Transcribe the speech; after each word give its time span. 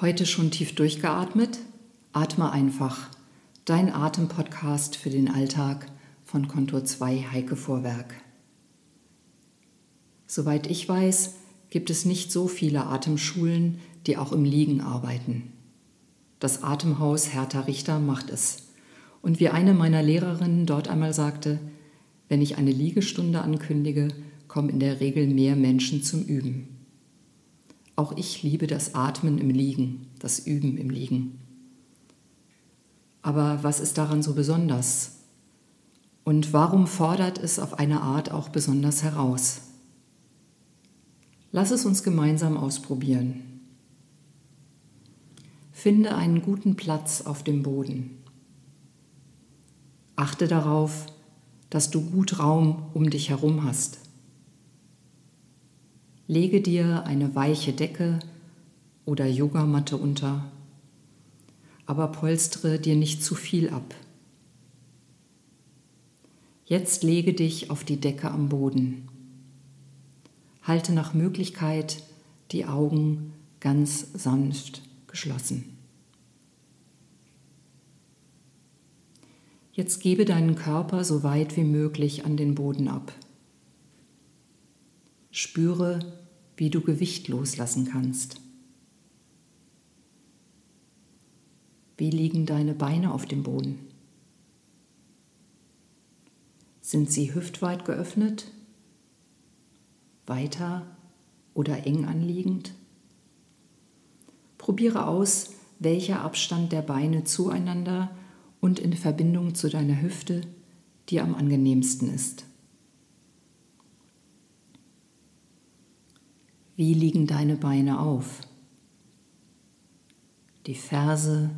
Heute 0.00 0.26
schon 0.26 0.50
tief 0.50 0.74
durchgeatmet? 0.74 1.60
Atme 2.12 2.50
einfach. 2.50 3.10
Dein 3.64 3.94
Atempodcast 3.94 4.96
für 4.96 5.08
den 5.08 5.30
Alltag 5.30 5.86
von 6.24 6.48
Kontur 6.48 6.84
2 6.84 7.26
Heike 7.30 7.54
Vorwerk. 7.54 8.12
Soweit 10.26 10.66
ich 10.66 10.88
weiß, 10.88 11.34
gibt 11.70 11.90
es 11.90 12.04
nicht 12.06 12.32
so 12.32 12.48
viele 12.48 12.86
Atemschulen, 12.86 13.78
die 14.08 14.16
auch 14.16 14.32
im 14.32 14.44
Liegen 14.44 14.80
arbeiten. 14.80 15.52
Das 16.40 16.64
Atemhaus 16.64 17.32
Hertha 17.32 17.60
Richter 17.60 18.00
macht 18.00 18.30
es. 18.30 18.70
Und 19.22 19.38
wie 19.38 19.50
eine 19.50 19.74
meiner 19.74 20.02
Lehrerinnen 20.02 20.66
dort 20.66 20.88
einmal 20.88 21.14
sagte, 21.14 21.60
wenn 22.28 22.42
ich 22.42 22.58
eine 22.58 22.72
Liegestunde 22.72 23.42
ankündige, 23.42 24.08
kommen 24.48 24.70
in 24.70 24.80
der 24.80 24.98
Regel 24.98 25.28
mehr 25.28 25.54
Menschen 25.54 26.02
zum 26.02 26.24
Üben. 26.24 26.73
Auch 27.96 28.16
ich 28.16 28.42
liebe 28.42 28.66
das 28.66 28.94
Atmen 28.94 29.38
im 29.38 29.50
Liegen, 29.50 30.08
das 30.18 30.40
Üben 30.40 30.76
im 30.76 30.90
Liegen. 30.90 31.38
Aber 33.22 33.62
was 33.62 33.80
ist 33.80 33.96
daran 33.96 34.22
so 34.22 34.34
besonders? 34.34 35.20
Und 36.24 36.52
warum 36.52 36.86
fordert 36.86 37.38
es 37.38 37.58
auf 37.58 37.78
eine 37.78 38.00
Art 38.00 38.30
auch 38.30 38.48
besonders 38.48 39.02
heraus? 39.02 39.60
Lass 41.52 41.70
es 41.70 41.84
uns 41.84 42.02
gemeinsam 42.02 42.56
ausprobieren. 42.56 43.60
Finde 45.70 46.16
einen 46.16 46.42
guten 46.42 46.76
Platz 46.76 47.22
auf 47.22 47.44
dem 47.44 47.62
Boden. 47.62 48.22
Achte 50.16 50.48
darauf, 50.48 51.06
dass 51.70 51.90
du 51.90 52.00
gut 52.00 52.38
Raum 52.38 52.86
um 52.94 53.10
dich 53.10 53.30
herum 53.30 53.64
hast. 53.64 53.98
Lege 56.26 56.62
dir 56.62 57.04
eine 57.04 57.34
weiche 57.34 57.72
Decke 57.72 58.18
oder 59.04 59.26
Yogamatte 59.26 59.98
unter, 59.98 60.50
aber 61.84 62.08
polstere 62.08 62.78
dir 62.78 62.96
nicht 62.96 63.22
zu 63.22 63.34
viel 63.34 63.68
ab. 63.68 63.94
Jetzt 66.64 67.02
lege 67.02 67.34
dich 67.34 67.70
auf 67.70 67.84
die 67.84 68.00
Decke 68.00 68.30
am 68.30 68.48
Boden. 68.48 69.06
Halte 70.62 70.94
nach 70.94 71.12
Möglichkeit 71.12 72.02
die 72.52 72.64
Augen 72.64 73.34
ganz 73.60 74.06
sanft 74.14 74.80
geschlossen. 75.06 75.76
Jetzt 79.74 80.00
gebe 80.00 80.24
deinen 80.24 80.54
Körper 80.54 81.04
so 81.04 81.22
weit 81.22 81.56
wie 81.56 81.64
möglich 81.64 82.24
an 82.24 82.38
den 82.38 82.54
Boden 82.54 82.88
ab. 82.88 83.12
Spüre, 85.36 85.98
wie 86.56 86.70
du 86.70 86.80
Gewicht 86.80 87.26
loslassen 87.26 87.86
kannst. 87.90 88.40
Wie 91.96 92.10
liegen 92.10 92.46
deine 92.46 92.72
Beine 92.72 93.12
auf 93.12 93.26
dem 93.26 93.42
Boden? 93.42 93.80
Sind 96.82 97.10
sie 97.10 97.34
hüftweit 97.34 97.84
geöffnet, 97.84 98.46
weiter 100.24 100.86
oder 101.52 101.84
eng 101.84 102.04
anliegend? 102.04 102.72
Probiere 104.56 105.08
aus, 105.08 105.50
welcher 105.80 106.20
Abstand 106.20 106.70
der 106.70 106.82
Beine 106.82 107.24
zueinander 107.24 108.16
und 108.60 108.78
in 108.78 108.92
Verbindung 108.92 109.56
zu 109.56 109.68
deiner 109.68 110.00
Hüfte 110.00 110.42
dir 111.08 111.24
am 111.24 111.34
angenehmsten 111.34 112.14
ist. 112.14 112.44
Wie 116.76 116.92
liegen 116.92 117.26
deine 117.26 117.56
Beine 117.56 118.00
auf? 118.00 118.40
Die 120.66 120.74
Ferse, 120.74 121.50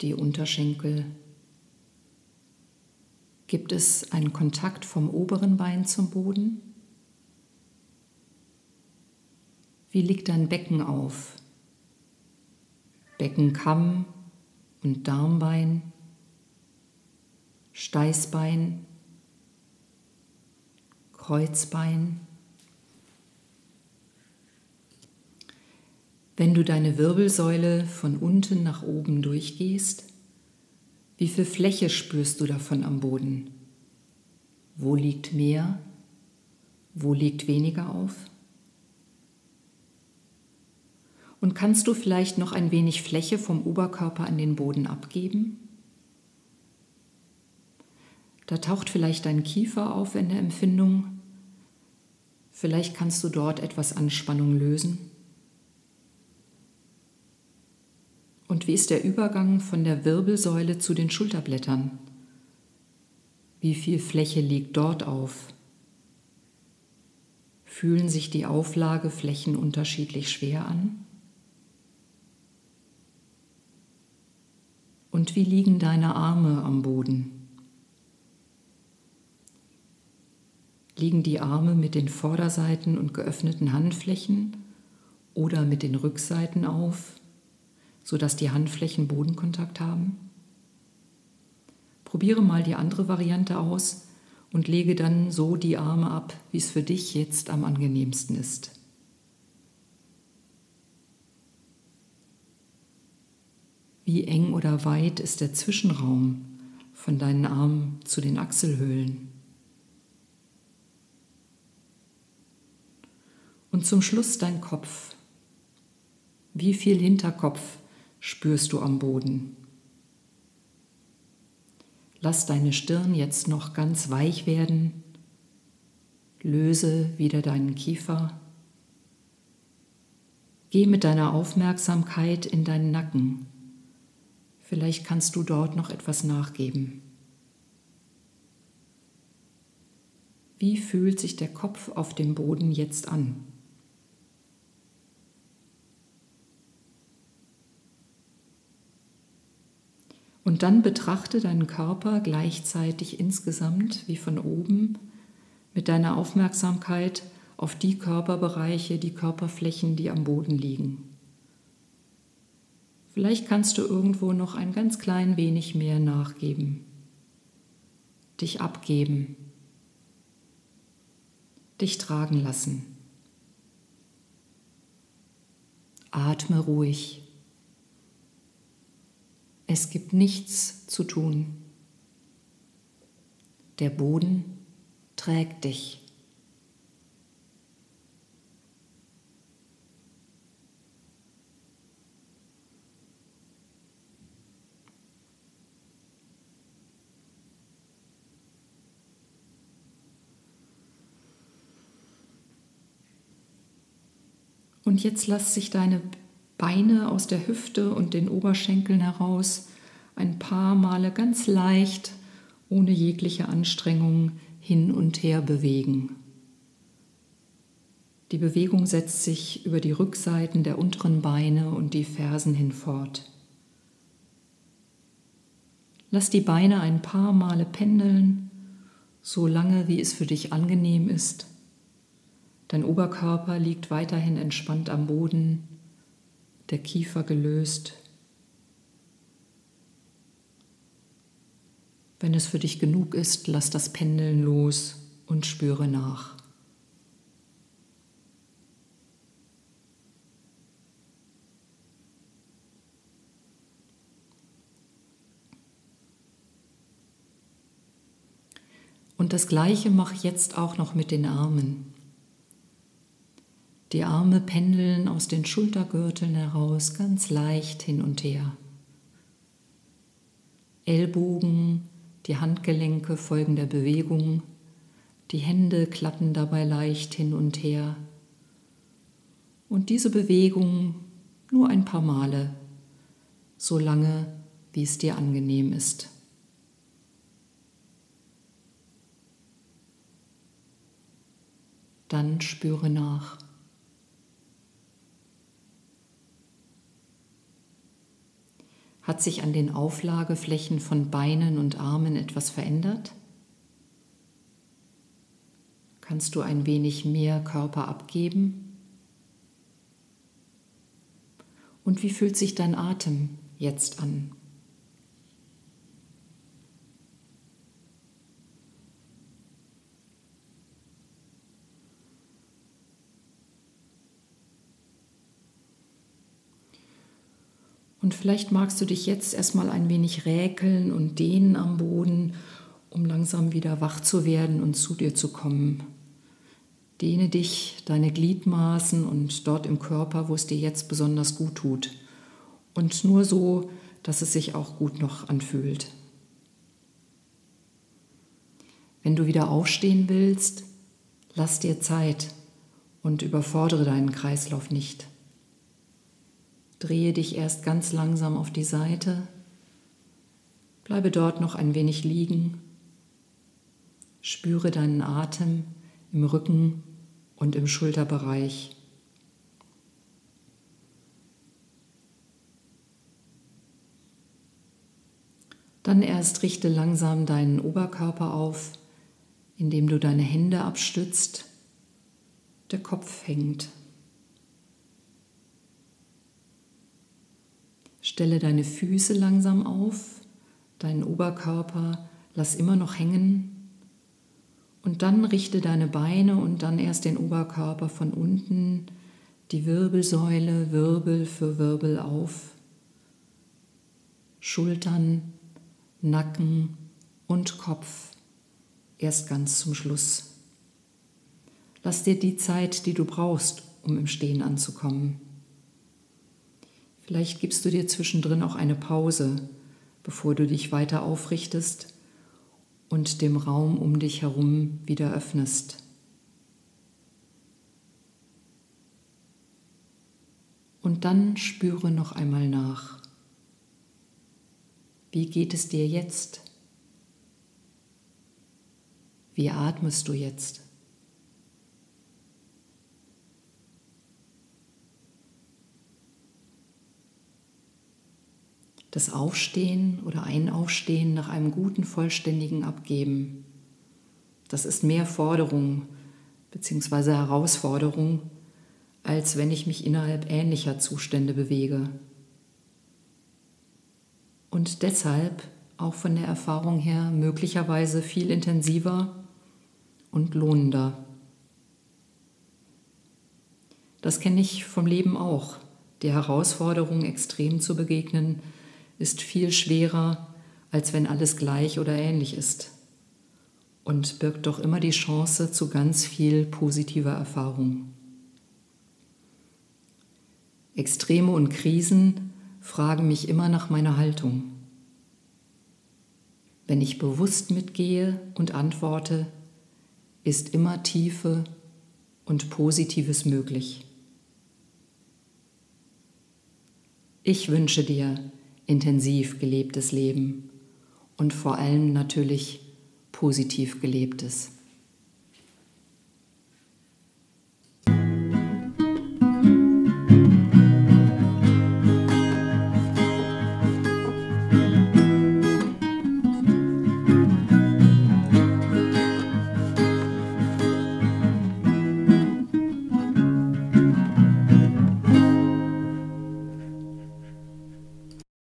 die 0.00 0.12
Unterschenkel. 0.14 1.04
Gibt 3.46 3.70
es 3.70 4.10
einen 4.10 4.32
Kontakt 4.32 4.84
vom 4.84 5.08
oberen 5.08 5.56
Bein 5.56 5.84
zum 5.84 6.10
Boden? 6.10 6.60
Wie 9.90 10.02
liegt 10.02 10.28
dein 10.28 10.48
Becken 10.48 10.82
auf? 10.82 11.36
Beckenkamm 13.18 14.04
und 14.82 15.06
Darmbein, 15.06 15.92
Steißbein, 17.72 18.84
Kreuzbein. 21.12 22.25
Wenn 26.36 26.52
du 26.52 26.64
deine 26.64 26.98
Wirbelsäule 26.98 27.86
von 27.86 28.18
unten 28.18 28.62
nach 28.62 28.82
oben 28.82 29.22
durchgehst, 29.22 30.04
wie 31.16 31.28
viel 31.28 31.46
Fläche 31.46 31.88
spürst 31.88 32.40
du 32.40 32.46
davon 32.46 32.84
am 32.84 33.00
Boden? 33.00 33.50
Wo 34.76 34.94
liegt 34.94 35.32
mehr? 35.32 35.78
Wo 36.94 37.14
liegt 37.14 37.48
weniger 37.48 37.94
auf? 37.94 38.14
Und 41.40 41.54
kannst 41.54 41.86
du 41.86 41.94
vielleicht 41.94 42.36
noch 42.36 42.52
ein 42.52 42.70
wenig 42.70 43.02
Fläche 43.02 43.38
vom 43.38 43.62
Oberkörper 43.62 44.26
an 44.26 44.36
den 44.36 44.56
Boden 44.56 44.86
abgeben? 44.86 45.58
Da 48.46 48.58
taucht 48.58 48.90
vielleicht 48.90 49.24
dein 49.24 49.42
Kiefer 49.42 49.94
auf 49.94 50.14
in 50.14 50.28
der 50.28 50.38
Empfindung. 50.38 51.18
Vielleicht 52.52 52.94
kannst 52.94 53.24
du 53.24 53.30
dort 53.30 53.60
etwas 53.60 53.96
Anspannung 53.96 54.58
lösen. 54.58 54.98
Und 58.56 58.66
wie 58.66 58.72
ist 58.72 58.88
der 58.88 59.04
Übergang 59.04 59.60
von 59.60 59.84
der 59.84 60.06
Wirbelsäule 60.06 60.78
zu 60.78 60.94
den 60.94 61.10
Schulterblättern? 61.10 61.98
Wie 63.60 63.74
viel 63.74 63.98
Fläche 63.98 64.40
liegt 64.40 64.78
dort 64.78 65.02
auf? 65.02 65.48
Fühlen 67.66 68.08
sich 68.08 68.30
die 68.30 68.46
Auflageflächen 68.46 69.56
unterschiedlich 69.56 70.30
schwer 70.30 70.66
an? 70.66 71.04
Und 75.10 75.36
wie 75.36 75.44
liegen 75.44 75.78
deine 75.78 76.14
Arme 76.14 76.62
am 76.62 76.80
Boden? 76.80 77.32
Liegen 80.96 81.22
die 81.22 81.40
Arme 81.40 81.74
mit 81.74 81.94
den 81.94 82.08
Vorderseiten 82.08 82.96
und 82.96 83.12
geöffneten 83.12 83.74
Handflächen 83.74 84.56
oder 85.34 85.60
mit 85.60 85.82
den 85.82 85.94
Rückseiten 85.94 86.64
auf? 86.64 87.20
Sodass 88.06 88.36
die 88.36 88.52
Handflächen 88.52 89.08
Bodenkontakt 89.08 89.80
haben. 89.80 90.30
Probiere 92.04 92.40
mal 92.40 92.62
die 92.62 92.76
andere 92.76 93.08
Variante 93.08 93.58
aus 93.58 94.06
und 94.52 94.68
lege 94.68 94.94
dann 94.94 95.32
so 95.32 95.56
die 95.56 95.76
Arme 95.76 96.08
ab, 96.08 96.32
wie 96.52 96.58
es 96.58 96.70
für 96.70 96.84
dich 96.84 97.14
jetzt 97.14 97.50
am 97.50 97.64
angenehmsten 97.64 98.38
ist. 98.38 98.70
Wie 104.04 104.22
eng 104.28 104.54
oder 104.54 104.84
weit 104.84 105.18
ist 105.18 105.40
der 105.40 105.52
Zwischenraum 105.52 106.44
von 106.94 107.18
deinen 107.18 107.44
Armen 107.44 107.98
zu 108.04 108.20
den 108.20 108.38
Achselhöhlen? 108.38 109.32
Und 113.72 113.84
zum 113.84 114.00
Schluss 114.00 114.38
dein 114.38 114.60
Kopf. 114.60 115.16
Wie 116.54 116.72
viel 116.72 117.00
Hinterkopf 117.00 117.60
spürst 118.26 118.72
du 118.72 118.80
am 118.80 118.98
Boden. 118.98 119.56
Lass 122.18 122.44
deine 122.44 122.72
Stirn 122.72 123.14
jetzt 123.14 123.46
noch 123.46 123.72
ganz 123.72 124.10
weich 124.10 124.48
werden. 124.48 125.04
Löse 126.42 127.08
wieder 127.18 127.40
deinen 127.40 127.76
Kiefer. 127.76 128.36
Geh 130.70 130.86
mit 130.86 131.04
deiner 131.04 131.34
Aufmerksamkeit 131.34 132.46
in 132.46 132.64
deinen 132.64 132.90
Nacken. 132.90 133.46
Vielleicht 134.58 135.04
kannst 135.04 135.36
du 135.36 135.44
dort 135.44 135.76
noch 135.76 135.90
etwas 135.90 136.24
nachgeben. 136.24 137.02
Wie 140.58 140.78
fühlt 140.78 141.20
sich 141.20 141.36
der 141.36 141.54
Kopf 141.54 141.90
auf 141.90 142.12
dem 142.12 142.34
Boden 142.34 142.72
jetzt 142.72 143.06
an? 143.06 143.45
Und 150.46 150.62
dann 150.62 150.80
betrachte 150.80 151.40
deinen 151.40 151.66
Körper 151.66 152.20
gleichzeitig 152.20 153.18
insgesamt 153.18 154.06
wie 154.06 154.16
von 154.16 154.38
oben 154.38 154.96
mit 155.74 155.88
deiner 155.88 156.16
Aufmerksamkeit 156.16 157.24
auf 157.56 157.74
die 157.74 157.98
Körperbereiche, 157.98 158.98
die 158.98 159.12
Körperflächen, 159.12 159.96
die 159.96 160.08
am 160.08 160.22
Boden 160.22 160.56
liegen. 160.56 161.02
Vielleicht 163.12 163.48
kannst 163.48 163.76
du 163.76 163.82
irgendwo 163.82 164.32
noch 164.32 164.54
ein 164.54 164.72
ganz 164.72 165.00
klein 165.00 165.36
wenig 165.36 165.74
mehr 165.74 165.98
nachgeben, 165.98 166.84
dich 168.40 168.60
abgeben, 168.60 169.34
dich 171.80 171.98
tragen 171.98 172.40
lassen. 172.40 172.84
Atme 176.12 176.60
ruhig. 176.60 177.25
Es 179.66 179.90
gibt 179.90 180.12
nichts 180.12 180.86
zu 180.86 181.04
tun. 181.04 181.56
Der 183.78 183.90
Boden 183.90 184.58
trägt 185.16 185.64
dich. 185.64 186.02
Und 204.84 205.02
jetzt 205.02 205.26
lass 205.26 205.52
sich 205.52 205.70
deine 205.70 206.00
Beine 206.58 207.10
aus 207.10 207.26
der 207.26 207.46
Hüfte 207.46 207.94
und 207.94 208.14
den 208.14 208.28
Oberschenkeln 208.28 209.00
heraus 209.00 209.68
ein 210.14 210.38
paar 210.38 210.74
Male 210.74 211.10
ganz 211.10 211.46
leicht, 211.46 212.12
ohne 212.68 212.90
jegliche 212.90 213.48
Anstrengung 213.48 214.32
hin 214.60 214.90
und 214.90 215.22
her 215.22 215.42
bewegen. 215.42 216.16
Die 218.32 218.38
Bewegung 218.38 218.86
setzt 218.86 219.22
sich 219.22 219.66
über 219.66 219.80
die 219.80 219.92
Rückseiten 219.92 220.62
der 220.62 220.78
unteren 220.78 221.22
Beine 221.22 221.70
und 221.70 221.94
die 221.94 222.04
Fersen 222.04 222.54
hinfort. 222.54 223.30
Lass 226.10 226.30
die 226.30 226.40
Beine 226.40 226.80
ein 226.80 227.02
paar 227.02 227.32
Male 227.32 227.66
pendeln, 227.66 228.50
so 229.22 229.46
lange 229.46 229.86
wie 229.86 230.00
es 230.00 230.12
für 230.12 230.26
dich 230.26 230.52
angenehm 230.52 231.08
ist 231.08 231.46
Dein 232.68 232.84
Oberkörper 232.84 233.58
liegt 233.58 233.90
weiterhin 233.90 234.36
entspannt 234.36 234.90
am 234.90 235.06
Boden, 235.06 235.62
der 236.70 236.78
Kiefer 236.78 237.22
gelöst. 237.22 237.94
Wenn 242.18 242.34
es 242.34 242.46
für 242.46 242.58
dich 242.58 242.78
genug 242.78 243.14
ist, 243.14 243.46
lass 243.46 243.70
das 243.70 243.92
Pendeln 243.92 244.42
los 244.42 244.96
und 245.26 245.46
spüre 245.46 245.86
nach. 245.86 246.36
Und 259.18 259.32
das 259.32 259.48
Gleiche 259.48 259.90
mach 259.90 260.12
jetzt 260.12 260.58
auch 260.58 260.76
noch 260.76 260.94
mit 260.94 261.10
den 261.10 261.26
Armen. 261.26 261.95
Die 263.92 264.02
Arme 264.02 264.40
pendeln 264.40 265.06
aus 265.06 265.28
den 265.28 265.44
Schultergürteln 265.44 266.34
heraus 266.34 266.94
ganz 266.94 267.30
leicht 267.30 267.82
hin 267.82 268.02
und 268.02 268.24
her. 268.24 268.56
Ellbogen, 270.84 271.82
die 272.26 272.36
Handgelenke 272.36 273.16
folgen 273.16 273.54
der 273.54 273.66
Bewegung, 273.66 274.42
die 275.30 275.38
Hände 275.38 275.86
klappen 275.86 276.32
dabei 276.32 276.64
leicht 276.64 277.14
hin 277.14 277.32
und 277.32 277.62
her. 277.62 277.96
Und 279.68 279.88
diese 279.88 280.10
Bewegung 280.10 280.96
nur 281.52 281.68
ein 281.68 281.84
paar 281.84 282.02
Male, 282.02 282.54
so 283.56 283.78
lange, 283.78 284.26
wie 284.72 284.82
es 284.82 284.98
dir 284.98 285.16
angenehm 285.16 285.72
ist. 285.72 286.10
Dann 292.08 292.40
spüre 292.40 292.88
nach. 292.90 293.45
Hat 299.06 299.22
sich 299.22 299.44
an 299.44 299.52
den 299.52 299.70
Auflageflächen 299.70 300.80
von 300.80 301.10
Beinen 301.10 301.58
und 301.58 301.78
Armen 301.78 302.16
etwas 302.16 302.50
verändert? 302.50 303.12
Kannst 306.00 306.34
du 306.34 306.40
ein 306.40 306.66
wenig 306.66 307.04
mehr 307.04 307.38
Körper 307.44 307.86
abgeben? 307.86 308.76
Und 311.84 312.02
wie 312.02 312.10
fühlt 312.10 312.36
sich 312.36 312.56
dein 312.56 312.74
Atem 312.74 313.38
jetzt 313.58 314.02
an? 314.02 314.32
Und 328.06 328.14
vielleicht 328.14 328.52
magst 328.52 328.80
du 328.80 328.84
dich 328.84 329.04
jetzt 329.06 329.34
erstmal 329.34 329.68
ein 329.68 329.88
wenig 329.88 330.26
räkeln 330.26 330.92
und 330.92 331.18
dehnen 331.18 331.56
am 331.56 331.78
Boden, 331.78 332.34
um 332.88 333.04
langsam 333.04 333.52
wieder 333.52 333.80
wach 333.80 333.98
zu 333.98 334.24
werden 334.24 334.62
und 334.62 334.74
zu 334.74 334.94
dir 334.94 335.16
zu 335.16 335.32
kommen. 335.32 335.82
Dehne 337.00 337.28
dich, 337.28 337.82
deine 337.84 338.12
Gliedmaßen 338.12 339.04
und 339.04 339.48
dort 339.48 339.66
im 339.66 339.80
Körper, 339.80 340.28
wo 340.28 340.36
es 340.36 340.46
dir 340.46 340.56
jetzt 340.56 340.88
besonders 340.88 341.34
gut 341.34 341.56
tut. 341.56 341.90
Und 342.74 343.02
nur 343.02 343.24
so, 343.24 343.70
dass 344.04 344.22
es 344.22 344.32
sich 344.32 344.54
auch 344.54 344.78
gut 344.78 345.00
noch 345.00 345.28
anfühlt. 345.28 345.88
Wenn 349.02 349.16
du 349.16 349.26
wieder 349.26 349.50
aufstehen 349.50 350.08
willst, 350.08 350.62
lass 351.34 351.58
dir 351.58 351.80
Zeit 351.80 352.28
und 353.02 353.22
überfordere 353.22 353.84
deinen 353.84 354.12
Kreislauf 354.12 354.70
nicht. 354.70 355.08
Drehe 356.78 357.12
dich 357.12 357.36
erst 357.36 357.64
ganz 357.64 357.92
langsam 357.92 358.36
auf 358.36 358.50
die 358.50 358.64
Seite. 358.64 359.26
Bleibe 360.84 361.10
dort 361.10 361.40
noch 361.40 361.54
ein 361.54 361.74
wenig 361.74 362.04
liegen. 362.04 362.60
Spüre 364.20 364.70
deinen 364.70 365.02
Atem 365.02 365.64
im 366.12 366.24
Rücken 366.24 366.82
und 367.36 367.56
im 367.56 367.66
Schulterbereich. 367.66 368.76
Dann 375.82 376.02
erst 376.02 376.42
richte 376.42 376.68
langsam 376.68 377.26
deinen 377.26 377.60
Oberkörper 377.60 378.34
auf, 378.34 378.72
indem 379.56 379.88
du 379.88 380.00
deine 380.00 380.22
Hände 380.22 380.62
abstützt. 380.62 381.44
Der 382.72 382.82
Kopf 382.82 383.26
hängt. 383.26 383.68
Stelle 388.06 388.38
deine 388.38 388.62
Füße 388.62 389.14
langsam 389.14 389.66
auf, 389.66 390.20
deinen 390.78 391.02
Oberkörper 391.02 392.08
lass 392.36 392.54
immer 392.54 392.76
noch 392.76 392.96
hängen 392.96 393.68
und 394.82 395.02
dann 395.02 395.24
richte 395.24 395.60
deine 395.60 395.88
Beine 395.88 396.36
und 396.36 396.62
dann 396.62 396.78
erst 396.78 397.04
den 397.04 397.16
Oberkörper 397.16 397.88
von 397.88 398.12
unten, 398.12 398.86
die 399.50 399.66
Wirbelsäule 399.66 400.70
Wirbel 400.70 401.26
für 401.26 401.58
Wirbel 401.58 401.98
auf. 401.98 402.52
Schultern, 404.38 405.32
Nacken 406.00 406.76
und 407.26 407.58
Kopf 407.58 408.12
erst 408.98 409.28
ganz 409.28 409.58
zum 409.58 409.74
Schluss. 409.74 410.34
Lass 411.82 412.04
dir 412.04 412.16
die 412.16 412.36
Zeit, 412.36 412.86
die 412.86 412.94
du 412.94 413.04
brauchst, 413.04 413.64
um 413.82 413.98
im 413.98 414.06
Stehen 414.06 414.42
anzukommen. 414.42 415.25
Vielleicht 417.06 417.40
gibst 417.40 417.64
du 417.64 417.70
dir 417.70 417.86
zwischendrin 417.86 418.42
auch 418.42 418.56
eine 418.56 418.74
Pause, 418.74 419.48
bevor 420.02 420.34
du 420.34 420.46
dich 420.46 420.72
weiter 420.72 421.02
aufrichtest 421.02 421.94
und 422.88 423.22
dem 423.22 423.36
Raum 423.36 423.78
um 423.78 424.00
dich 424.00 424.22
herum 424.22 424.80
wieder 424.86 425.12
öffnest. 425.14 425.78
Und 430.82 431.04
dann 431.04 431.36
spüre 431.36 431.92
noch 431.92 432.12
einmal 432.12 432.48
nach. 432.48 433.00
Wie 435.12 435.26
geht 435.26 435.54
es 435.54 435.68
dir 435.68 435.86
jetzt? 435.86 436.40
Wie 439.34 439.50
atmest 439.50 440.08
du 440.08 440.12
jetzt? 440.12 440.65
Das 448.96 449.12
Aufstehen 449.12 450.00
oder 450.06 450.22
ein 450.22 450.48
Aufstehen 450.48 451.12
nach 451.12 451.28
einem 451.28 451.50
guten, 451.50 451.84
vollständigen 451.84 452.64
Abgeben. 452.64 453.44
Das 454.48 454.64
ist 454.64 454.82
mehr 454.82 455.04
Forderung 455.04 455.82
bzw. 456.50 457.12
Herausforderung, 457.12 458.22
als 459.02 459.36
wenn 459.36 459.50
ich 459.50 459.66
mich 459.66 459.84
innerhalb 459.84 460.32
ähnlicher 460.32 460.78
Zustände 460.78 461.34
bewege. 461.34 461.90
Und 464.48 464.82
deshalb 464.82 465.42
auch 465.76 465.92
von 465.92 466.16
der 466.16 466.24
Erfahrung 466.24 466.78
her 466.78 467.10
möglicherweise 467.10 468.00
viel 468.00 468.30
intensiver 468.30 469.14
und 470.10 470.34
lohnender. 470.34 471.04
Das 474.00 474.20
kenne 474.20 474.40
ich 474.40 474.64
vom 474.64 474.86
Leben 474.86 475.18
auch, 475.18 475.58
Die 476.00 476.12
Herausforderung, 476.12 477.02
extrem 477.02 477.60
zu 477.60 477.76
begegnen, 477.76 478.40
ist 478.98 479.20
viel 479.20 479.52
schwerer, 479.52 480.34
als 480.70 480.92
wenn 480.92 481.06
alles 481.06 481.36
gleich 481.36 481.78
oder 481.78 481.94
ähnlich 481.94 482.36
ist 482.36 482.72
und 483.86 484.18
birgt 484.18 484.46
doch 484.46 484.58
immer 484.58 484.80
die 484.80 484.90
Chance 484.90 485.52
zu 485.52 485.70
ganz 485.70 486.04
viel 486.04 486.44
positiver 486.44 487.12
Erfahrung. 487.12 487.92
Extreme 490.74 491.30
und 491.30 491.50
Krisen 491.50 492.32
fragen 492.60 493.06
mich 493.06 493.28
immer 493.28 493.48
nach 493.48 493.70
meiner 493.70 493.96
Haltung. 493.96 494.42
Wenn 496.66 496.80
ich 496.80 496.98
bewusst 496.98 497.52
mitgehe 497.52 498.20
und 498.34 498.52
antworte, 498.52 499.28
ist 500.24 500.52
immer 500.52 500.82
Tiefe 500.82 501.44
und 502.24 502.50
Positives 502.50 503.24
möglich. 503.24 503.86
Ich 507.22 507.50
wünsche 507.52 507.84
dir 507.84 508.18
intensiv 508.66 509.38
gelebtes 509.38 509.92
Leben 509.92 510.50
und 511.16 511.32
vor 511.32 511.58
allem 511.58 511.92
natürlich 511.92 512.60
positiv 513.12 513.80
gelebtes. 513.80 514.50